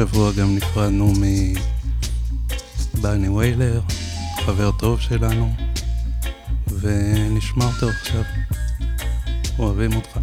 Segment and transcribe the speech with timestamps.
[0.00, 1.12] השבוע גם נפרדנו
[2.94, 3.80] מבני ויילר,
[4.46, 5.52] חבר טוב שלנו,
[6.68, 8.22] ונשמע אותו עכשיו.
[9.58, 10.18] אוהבים אותך.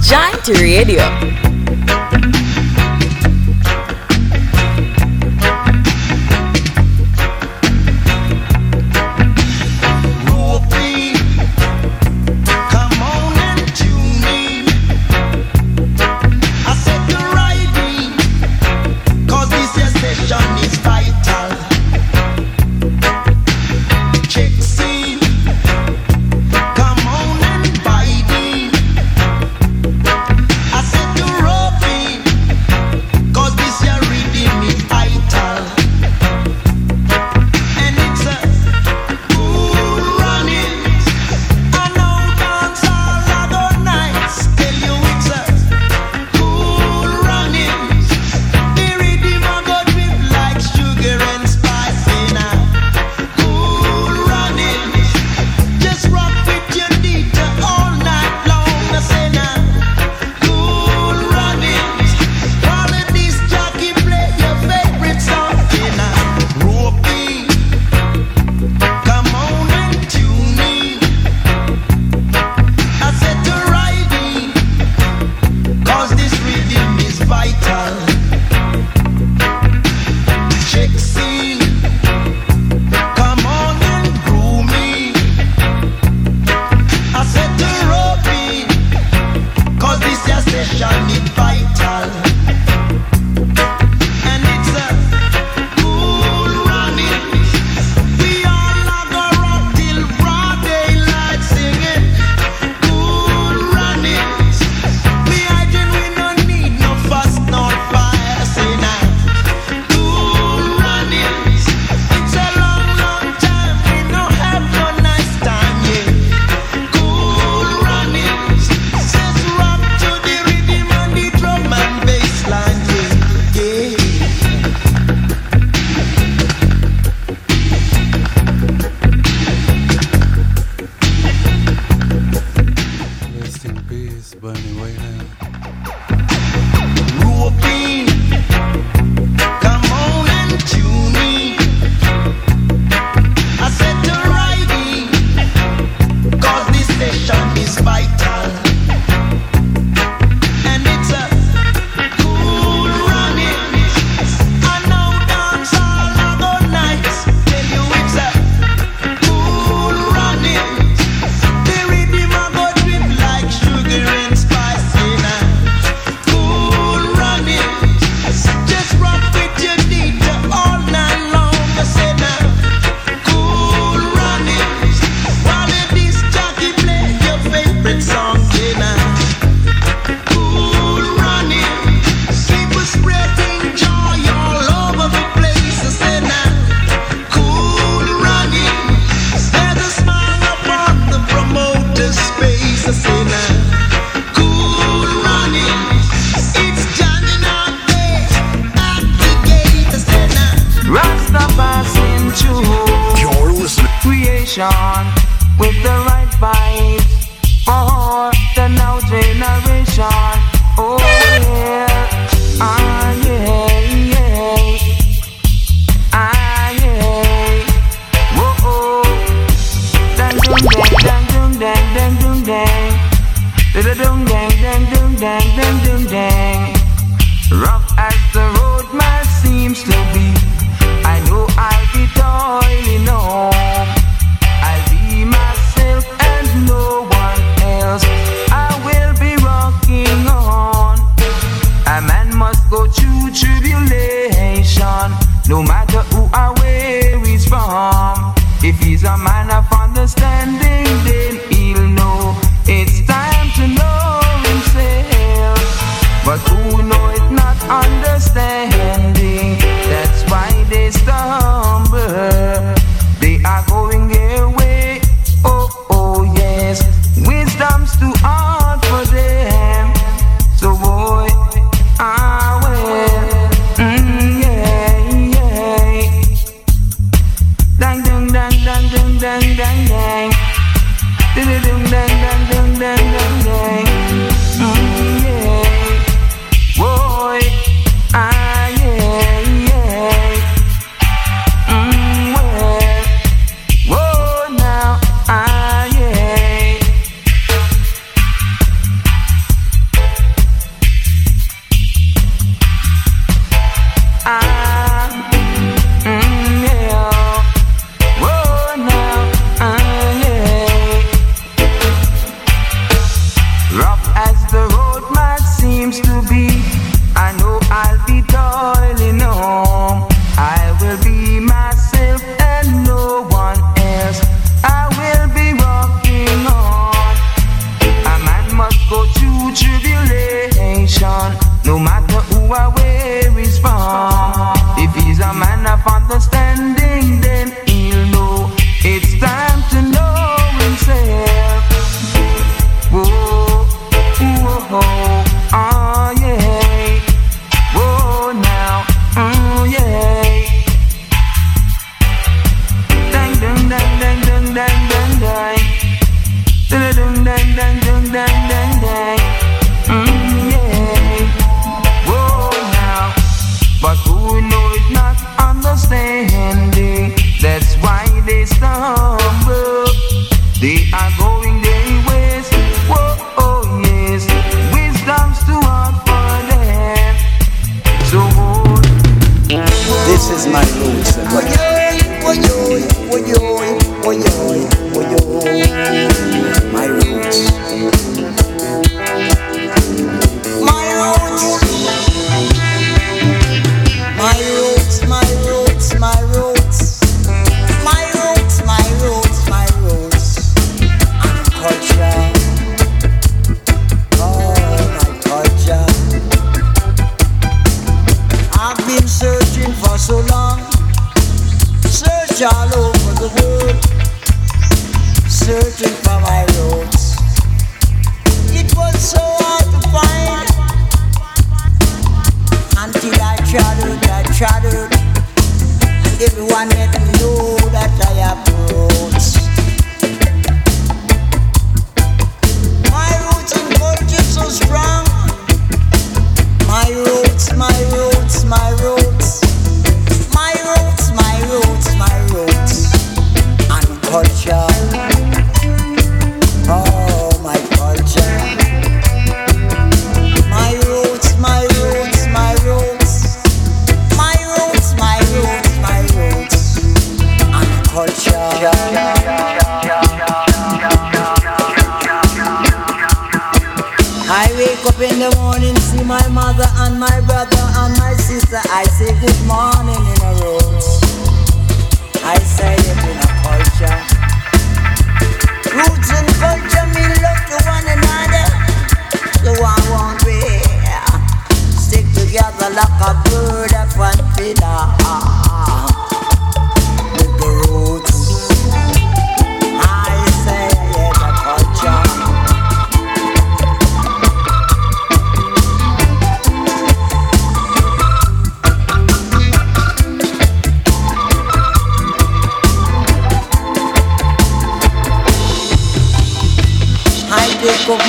[0.00, 1.47] Giant Radio.
[313.76, 316.48] Rough as the road might seem to be,
[317.14, 320.08] I know I'll be toiling home.
[320.38, 321.47] I will be.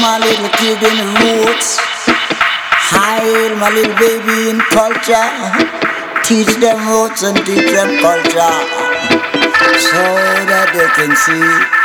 [0.10, 1.78] my little kid in the roots.
[2.90, 5.30] Hide my little baby in culture.
[6.26, 8.58] Teach them roots and teach them culture.
[9.78, 10.02] So
[10.50, 11.79] that they can see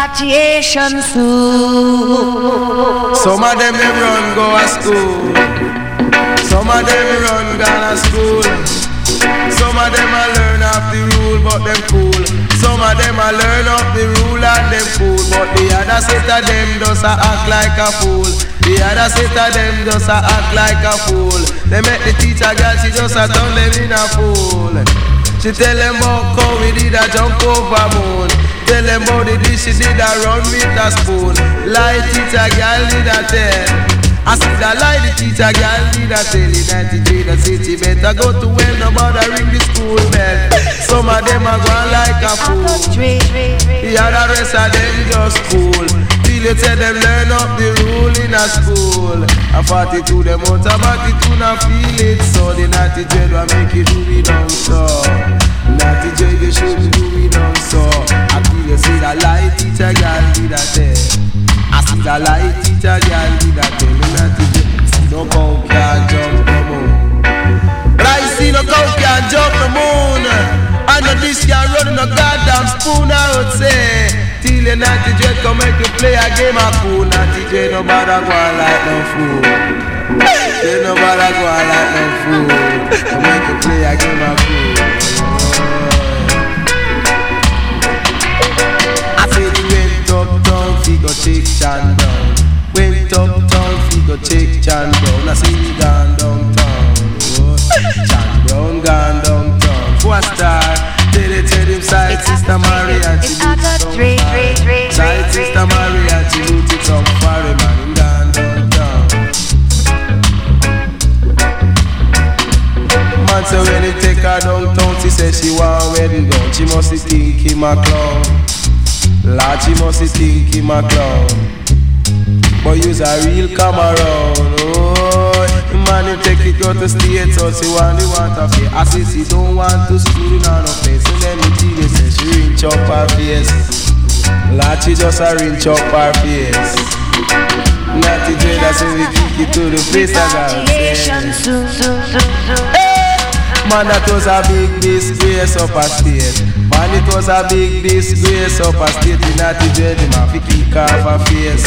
[0.00, 2.24] repatriation soon.
[3.14, 5.34] Some of them they run go to school.
[6.48, 8.42] Some of them run gone to school.
[9.52, 12.24] Some of them a learn off the rule but them cool
[12.56, 15.20] Some of them a learn off the rule and them fool.
[15.36, 18.24] But the other set of them just a act like a fool.
[18.64, 21.40] The other set of them just a act like a fool.
[21.68, 24.74] They make the teacher girl she just a turn them in a fool.
[25.44, 28.39] She tell them about how we did a jump over moon
[28.70, 31.34] Tell them about the dish she did a run with a spoon.
[31.66, 33.66] Lie teacher girl did a tell.
[34.22, 36.54] I see the lie the teacher girl did a tell.
[36.54, 40.38] In 93 the city better go to well no bother ring the school bell.
[40.86, 42.62] Some of them are going like a fool.
[42.94, 45.88] The other rest of them just cool.
[46.22, 49.18] Till you tell them learn up the rule in a school.
[49.50, 52.22] A 42 them out of 42 now feel it.
[52.22, 55.49] So the natty dread will make you do it down so
[55.80, 57.80] Natty dread you should do it down so?
[58.12, 61.00] I feel you see the light teacher girl did a tell
[61.72, 64.70] I see the light teacher girl did a tell Me natty dread
[65.10, 66.88] no cow can jump no moon.
[67.98, 70.22] I see no cow can jump the moon.
[70.86, 74.14] I know this can run no goddamn spoon I would say.
[74.40, 77.04] Till you natty dread come make you play a game of pool.
[77.04, 77.42] Naughty
[77.74, 79.42] no bother go on like no fool.
[80.62, 82.48] Say no bother go like no fool.
[83.10, 84.69] Come make you play a game of pool
[91.00, 92.34] go check Chan down.
[92.74, 95.28] Went uptown, fi go check Chan down.
[95.28, 96.94] I see he gone downtown.
[97.40, 97.56] Oh,
[98.08, 99.98] Chan Brown gone downtown.
[100.00, 100.60] Four star,
[101.12, 103.92] tell it, tell him side sister Maria, she do it some
[104.92, 107.76] Side sister Maria, she do it some foreign man.
[107.80, 109.02] Him gone downtown.
[113.26, 116.52] Man say when he take her downtown, she say she want wedding gown.
[116.52, 118.59] She must think him a clown.
[119.70, 121.28] She must think him a clown.
[122.64, 124.40] But you's a real come around.
[124.66, 125.46] Oh,
[125.86, 128.72] man, you take it go to state, so she want the want of it.
[128.72, 131.04] I see she don't want to school in no face.
[131.04, 133.52] So let me tell you, say she rinse up her face.
[134.82, 136.74] She just a rinse up her face.
[138.00, 140.66] Natty Dread, when we kick it to the face of God.
[143.68, 146.59] Man, that was a big disgrace up a state.
[146.70, 149.20] Man, it was a big disgrace up a state.
[149.20, 151.66] In Natty Dread, him have to kick off a face.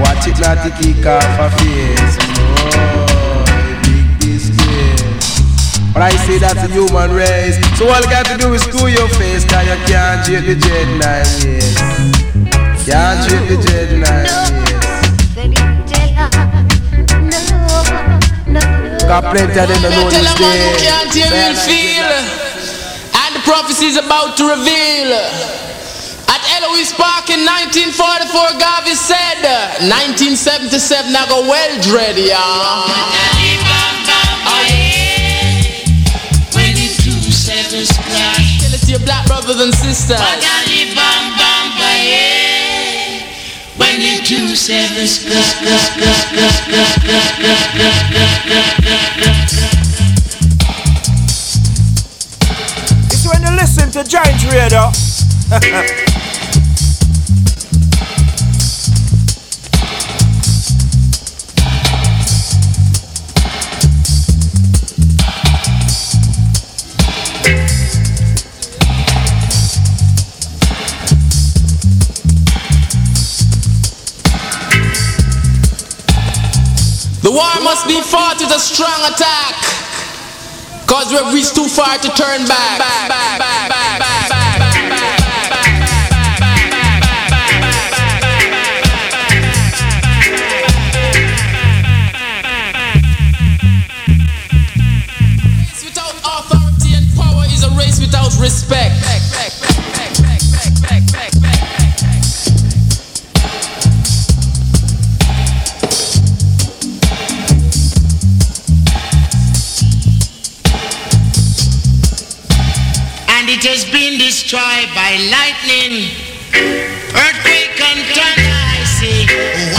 [0.00, 2.16] Watch it not to kick off a face.
[2.20, 3.44] Oh,
[3.82, 5.02] big disgrace.
[5.92, 7.56] But I say that's a human race.
[7.78, 10.54] So all you got to do is screw your face, cause you can't treat the
[10.54, 11.76] dread nine years.
[12.84, 14.76] Can't treat the dread nine years.
[19.06, 20.82] Got plenty of them that know Tell this a man who day.
[20.82, 22.35] can't hear Say will that feel.
[23.46, 25.14] Prophecy is about to reveal.
[26.26, 29.38] At Eloise Park in 1944, Garvey said,
[29.86, 32.34] 1977, I go well dread, yeah.
[38.86, 40.18] Your black brothers and sisters.
[43.78, 45.42] When you do seven It's when
[49.62, 49.75] you
[53.76, 54.90] listen to Giant Radio.
[77.22, 79.85] The war must be fought with a strong attack.
[80.86, 82.80] Cause we've reached too far to turn back.
[95.58, 98.95] Race without authority and power is a race without respect.
[113.66, 116.06] Has been destroyed by lightning,
[117.18, 118.54] earthquake and thunder.
[118.54, 119.75] I say,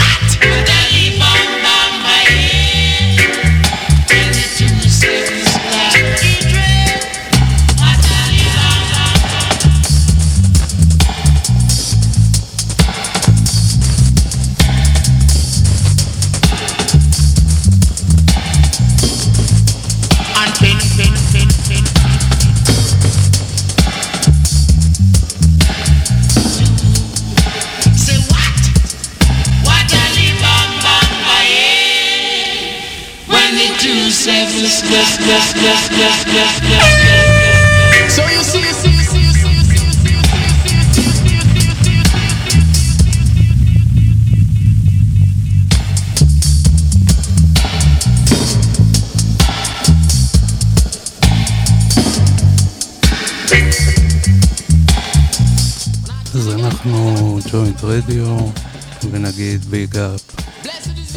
[59.89, 60.21] ביג אפ,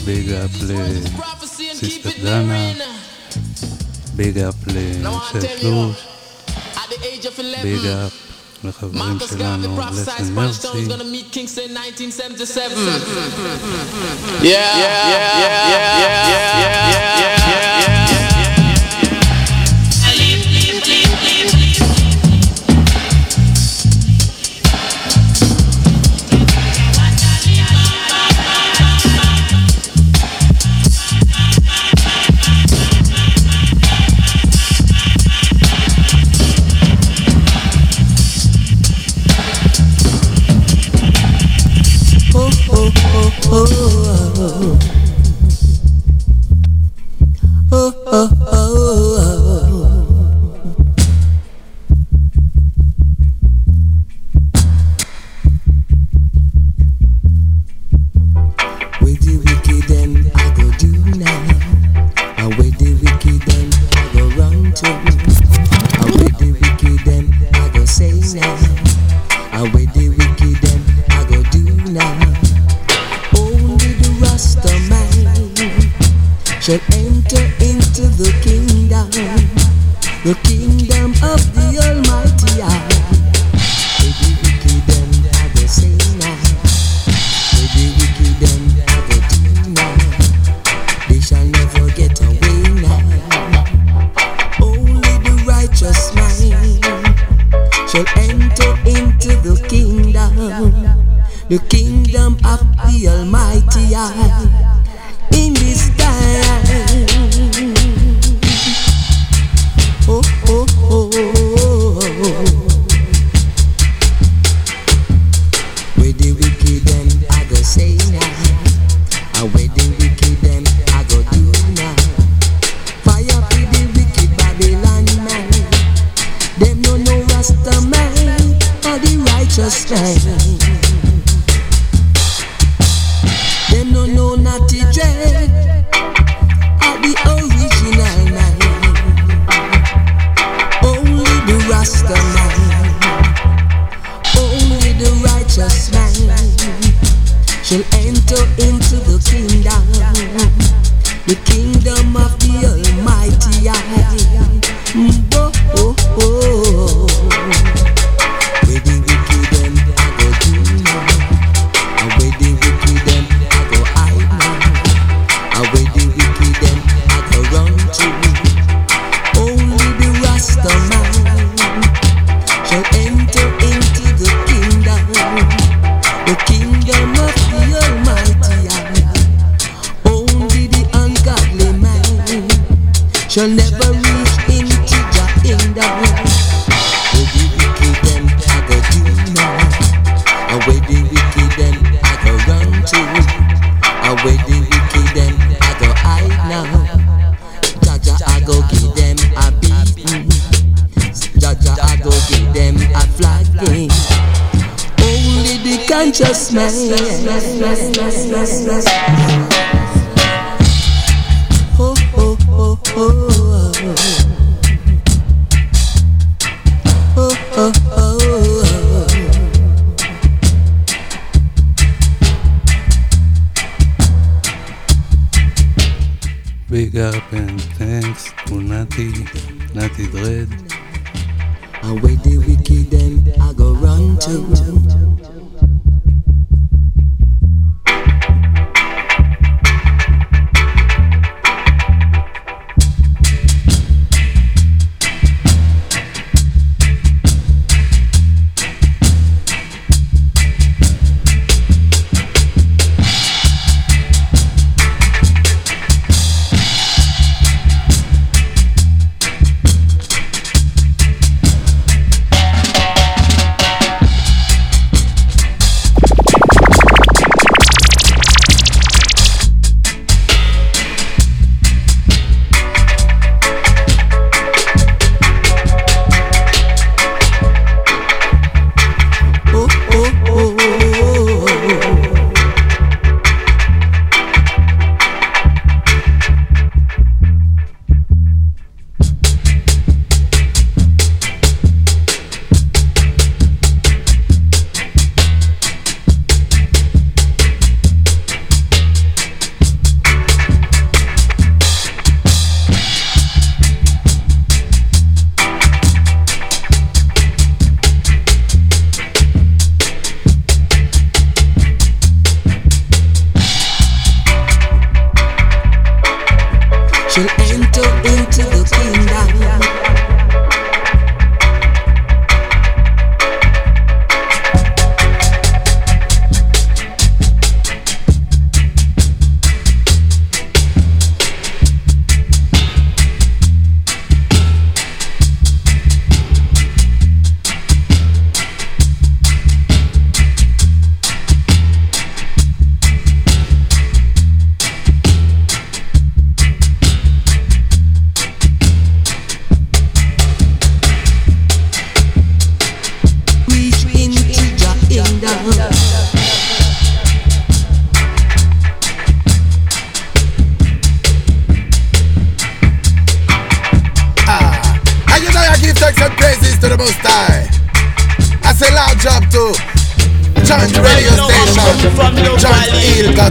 [0.05, 2.73] ביג אפ לסיסטר דנה,
[4.15, 5.97] ביג אפ לשף לוש,
[7.63, 8.13] ביג אפ
[8.65, 10.67] לחברים שלנו, לסן מרסי.
[14.41, 17.10] Yeah, yeah, yeah, yeah, yeah, yeah, yeah.
[103.95, 104.70] 爱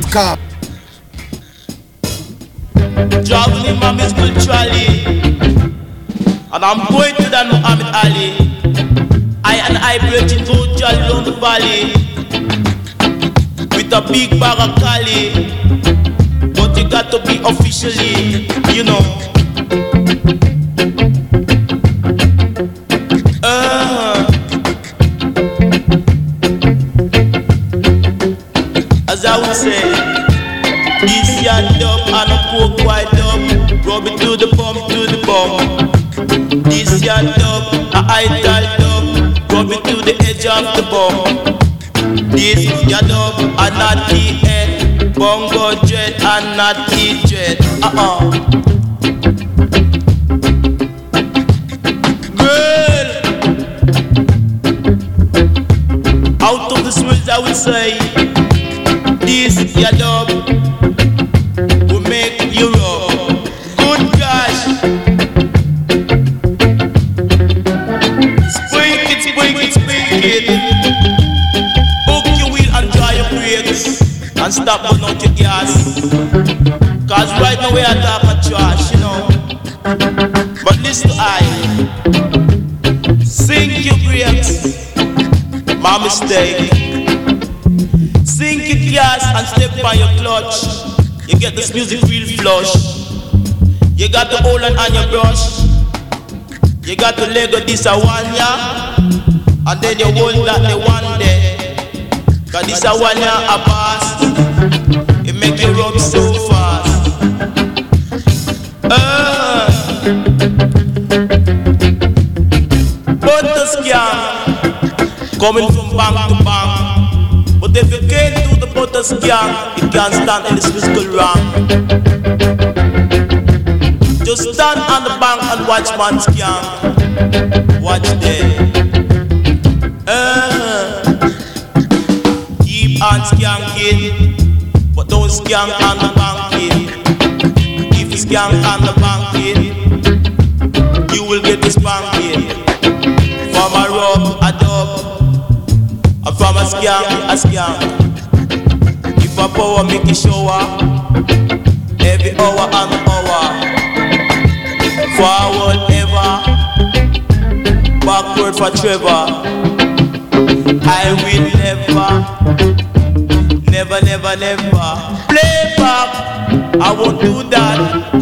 [0.10, 0.49] jointhill.com.
[43.20, 47.58] your dub, a naughty head, bongo dread and natty dread.
[47.84, 48.20] Uh-uh.
[52.38, 53.10] Girl,
[56.42, 57.98] out of the words I would say,
[59.26, 60.19] this your dub
[77.60, 79.28] Cause right now we are trash, you know.
[80.64, 81.44] But listen I.
[83.24, 84.96] Sink your brakes.
[85.82, 86.72] My mistake.
[88.26, 90.64] Sink it gas and step on your clutch.
[91.28, 92.74] You get this music real flush.
[93.96, 95.60] You got the Holland on your brush.
[96.88, 98.96] You got the Lego this a one ya.
[99.68, 101.76] And then you hold that the one there.
[102.52, 104.24] Cause this a one ya a pass.
[105.28, 106.29] It make you rub so
[115.40, 117.62] coming from bank to bank.
[117.62, 121.70] But if you can't do the butter scam, you can't stand in this physical rank.
[124.26, 126.62] Just stand on the bank and watch man scam.
[127.82, 128.48] Watch them.
[130.06, 131.02] Uh,
[132.64, 136.90] keep on skanking, but don't skank on the banking.
[137.94, 138.79] If you skank on
[146.80, 147.76] scam, a scam.
[149.24, 150.62] If a power make you shower,
[152.00, 153.42] every hour and hour.
[155.18, 156.32] Forward ever,
[158.06, 159.26] backward for Trevor.
[160.88, 162.12] I will never,
[163.70, 164.94] never, never, never
[165.28, 166.10] play back.
[166.82, 168.14] I won't do that,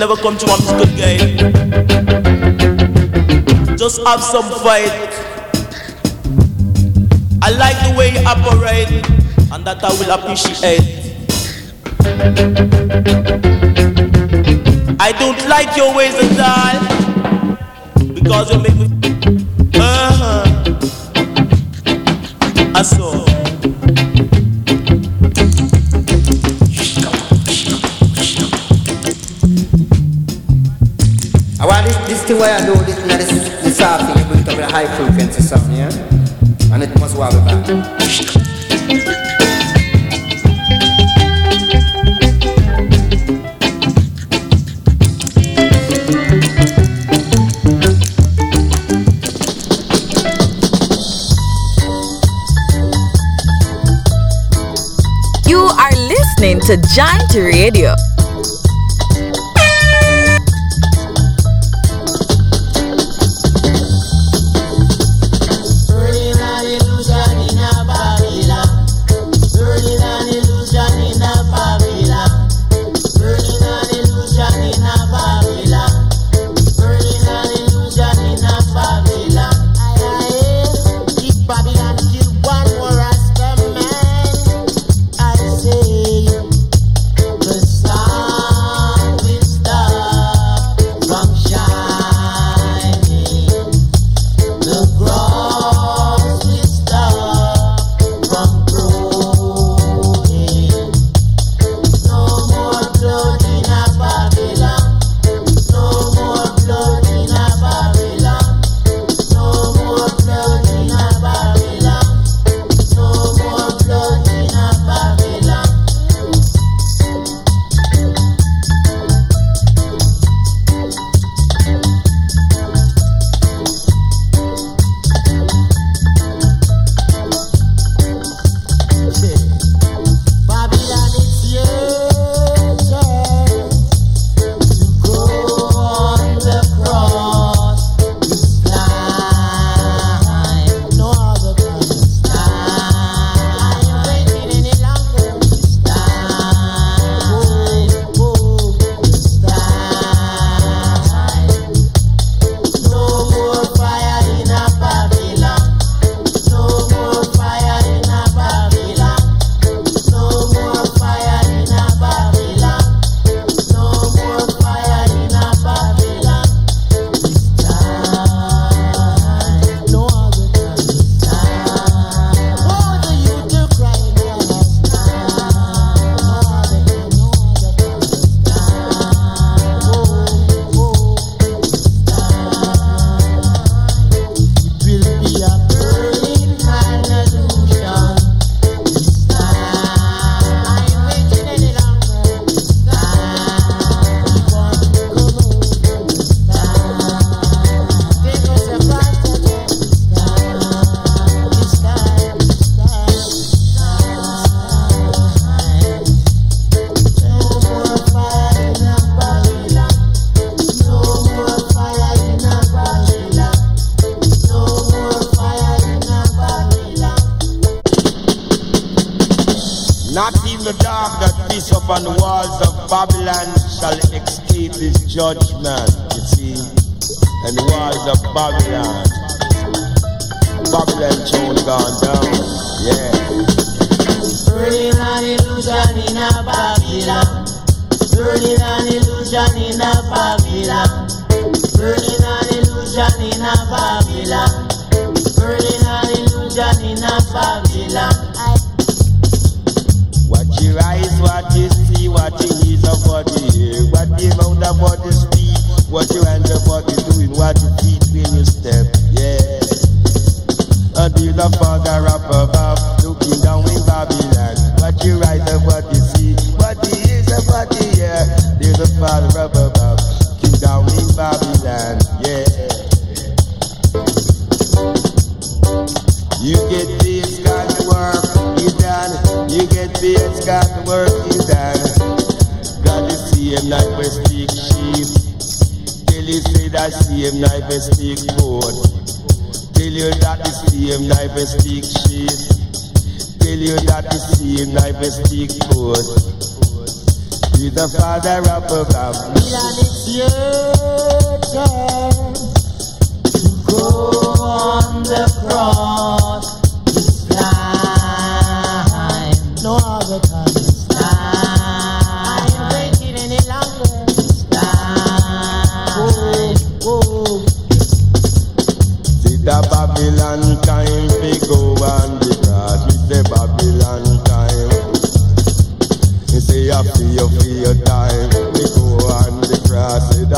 [0.00, 1.36] never come to one good game.
[3.76, 4.90] Just have some fight.
[7.42, 8.88] I like the way you operate,
[9.52, 10.80] and that I will appreciate.
[14.98, 18.99] I don't like your ways at all because you make me.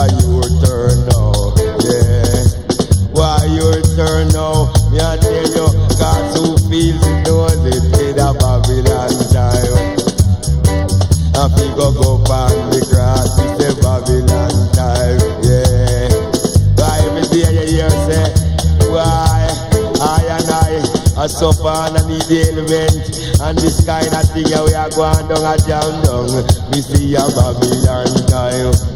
[0.03, 1.55] a your turn now.
[1.78, 2.42] Yeah.
[3.14, 4.66] Why your turn now?
[4.90, 9.78] Me I tell you, God who feels knows it did a Babylon time.
[11.38, 15.22] And we go go the grass, it's a Babylon time.
[15.46, 16.11] Yeah.
[16.74, 18.26] Why every day you hear say,
[18.90, 19.46] why
[20.03, 23.38] I and I are suffer and I need the element.
[23.40, 26.42] And this kind of thing we are going down a jam down.
[26.72, 28.91] We see a Babylon time.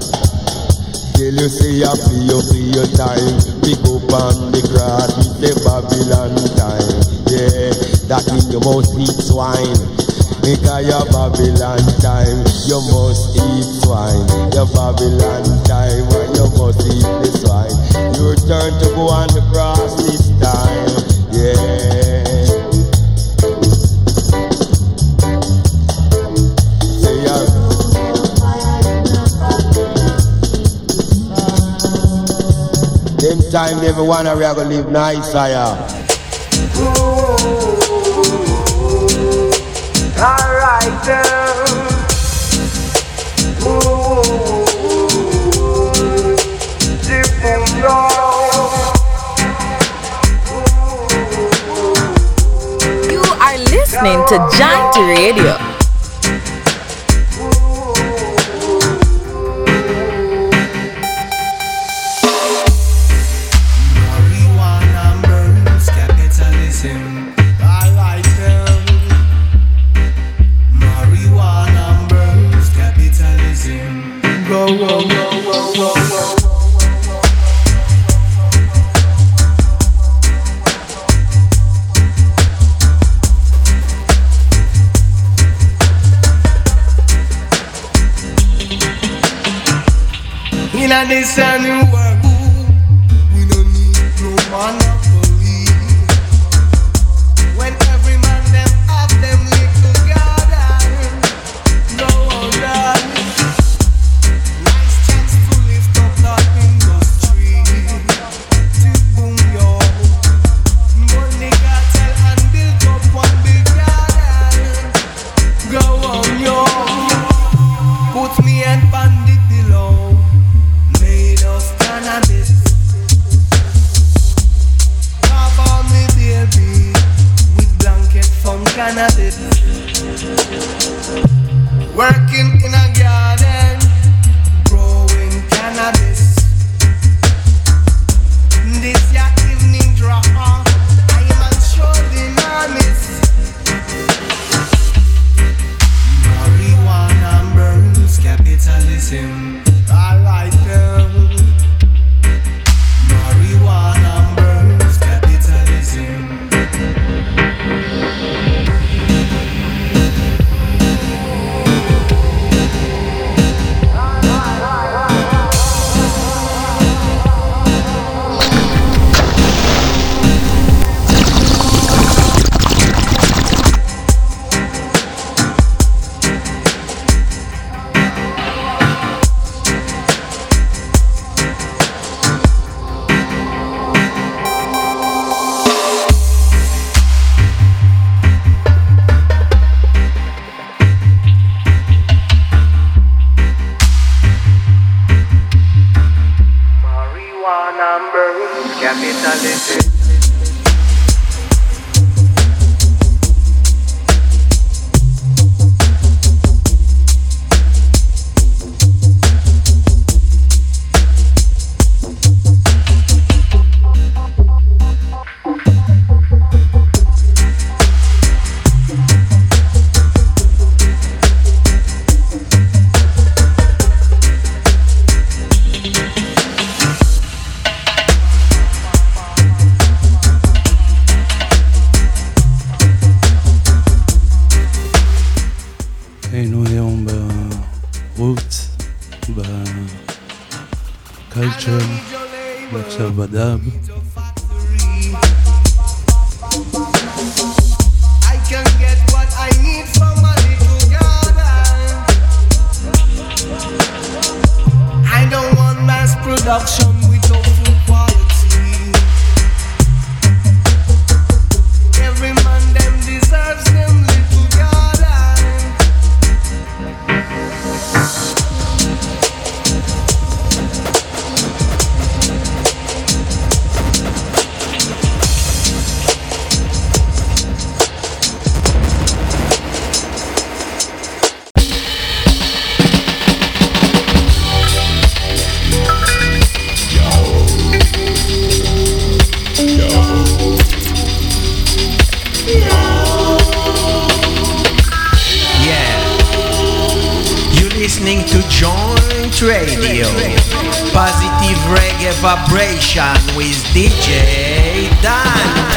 [1.27, 3.35] Till you see a feel feel time.
[3.59, 7.03] Pick up on the cross with the Babylon time.
[7.27, 7.75] Yeah
[8.07, 9.75] That in your mouth eat swine
[10.39, 12.47] Because your Babylon time.
[12.71, 14.23] You must eat swine.
[14.55, 17.75] Your Babylon time when you must eat the swine
[18.15, 20.87] You turn to go on the cross this time.
[21.35, 21.86] Yeah.
[33.57, 35.73] time, everyone, we are going to live nice, I uh.
[35.73, 36.07] am.
[53.71, 55.66] Listening to Giant Radio.
[131.97, 132.86] Working in a
[299.43, 300.07] Radio.
[300.93, 305.76] Positive reggae vibration with DJ Dan.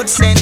[0.00, 0.40] Good, sense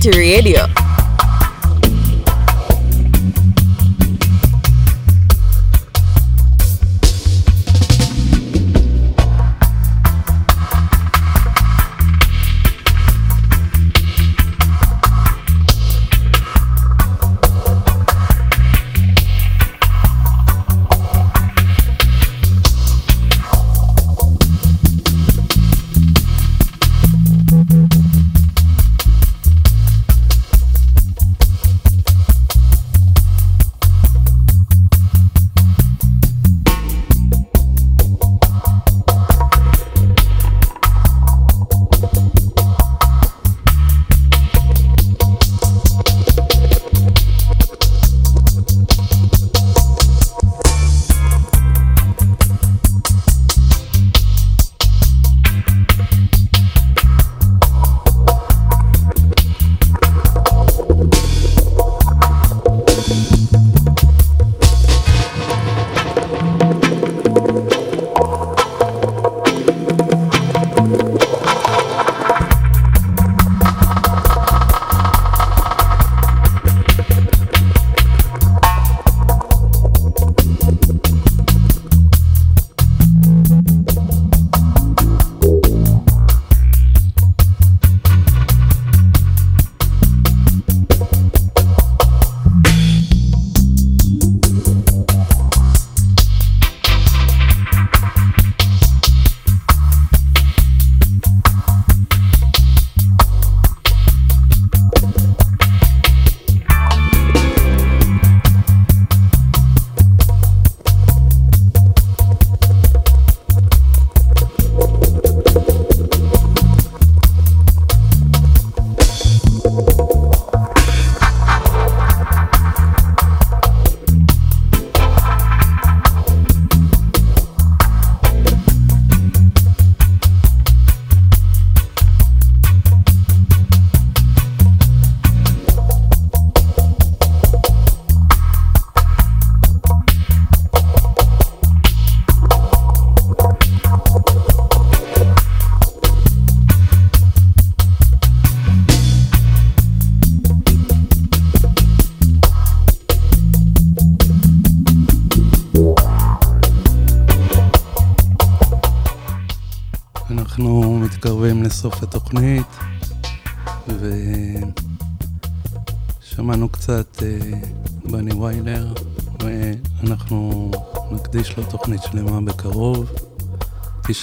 [0.00, 0.89] to Radio.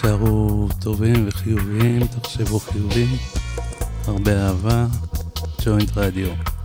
[0.01, 3.05] תישארו טובים וחיוביים, תחשבו חיובי,
[4.07, 4.85] הרבה אהבה,
[5.65, 6.56] ג'וינט רדיו.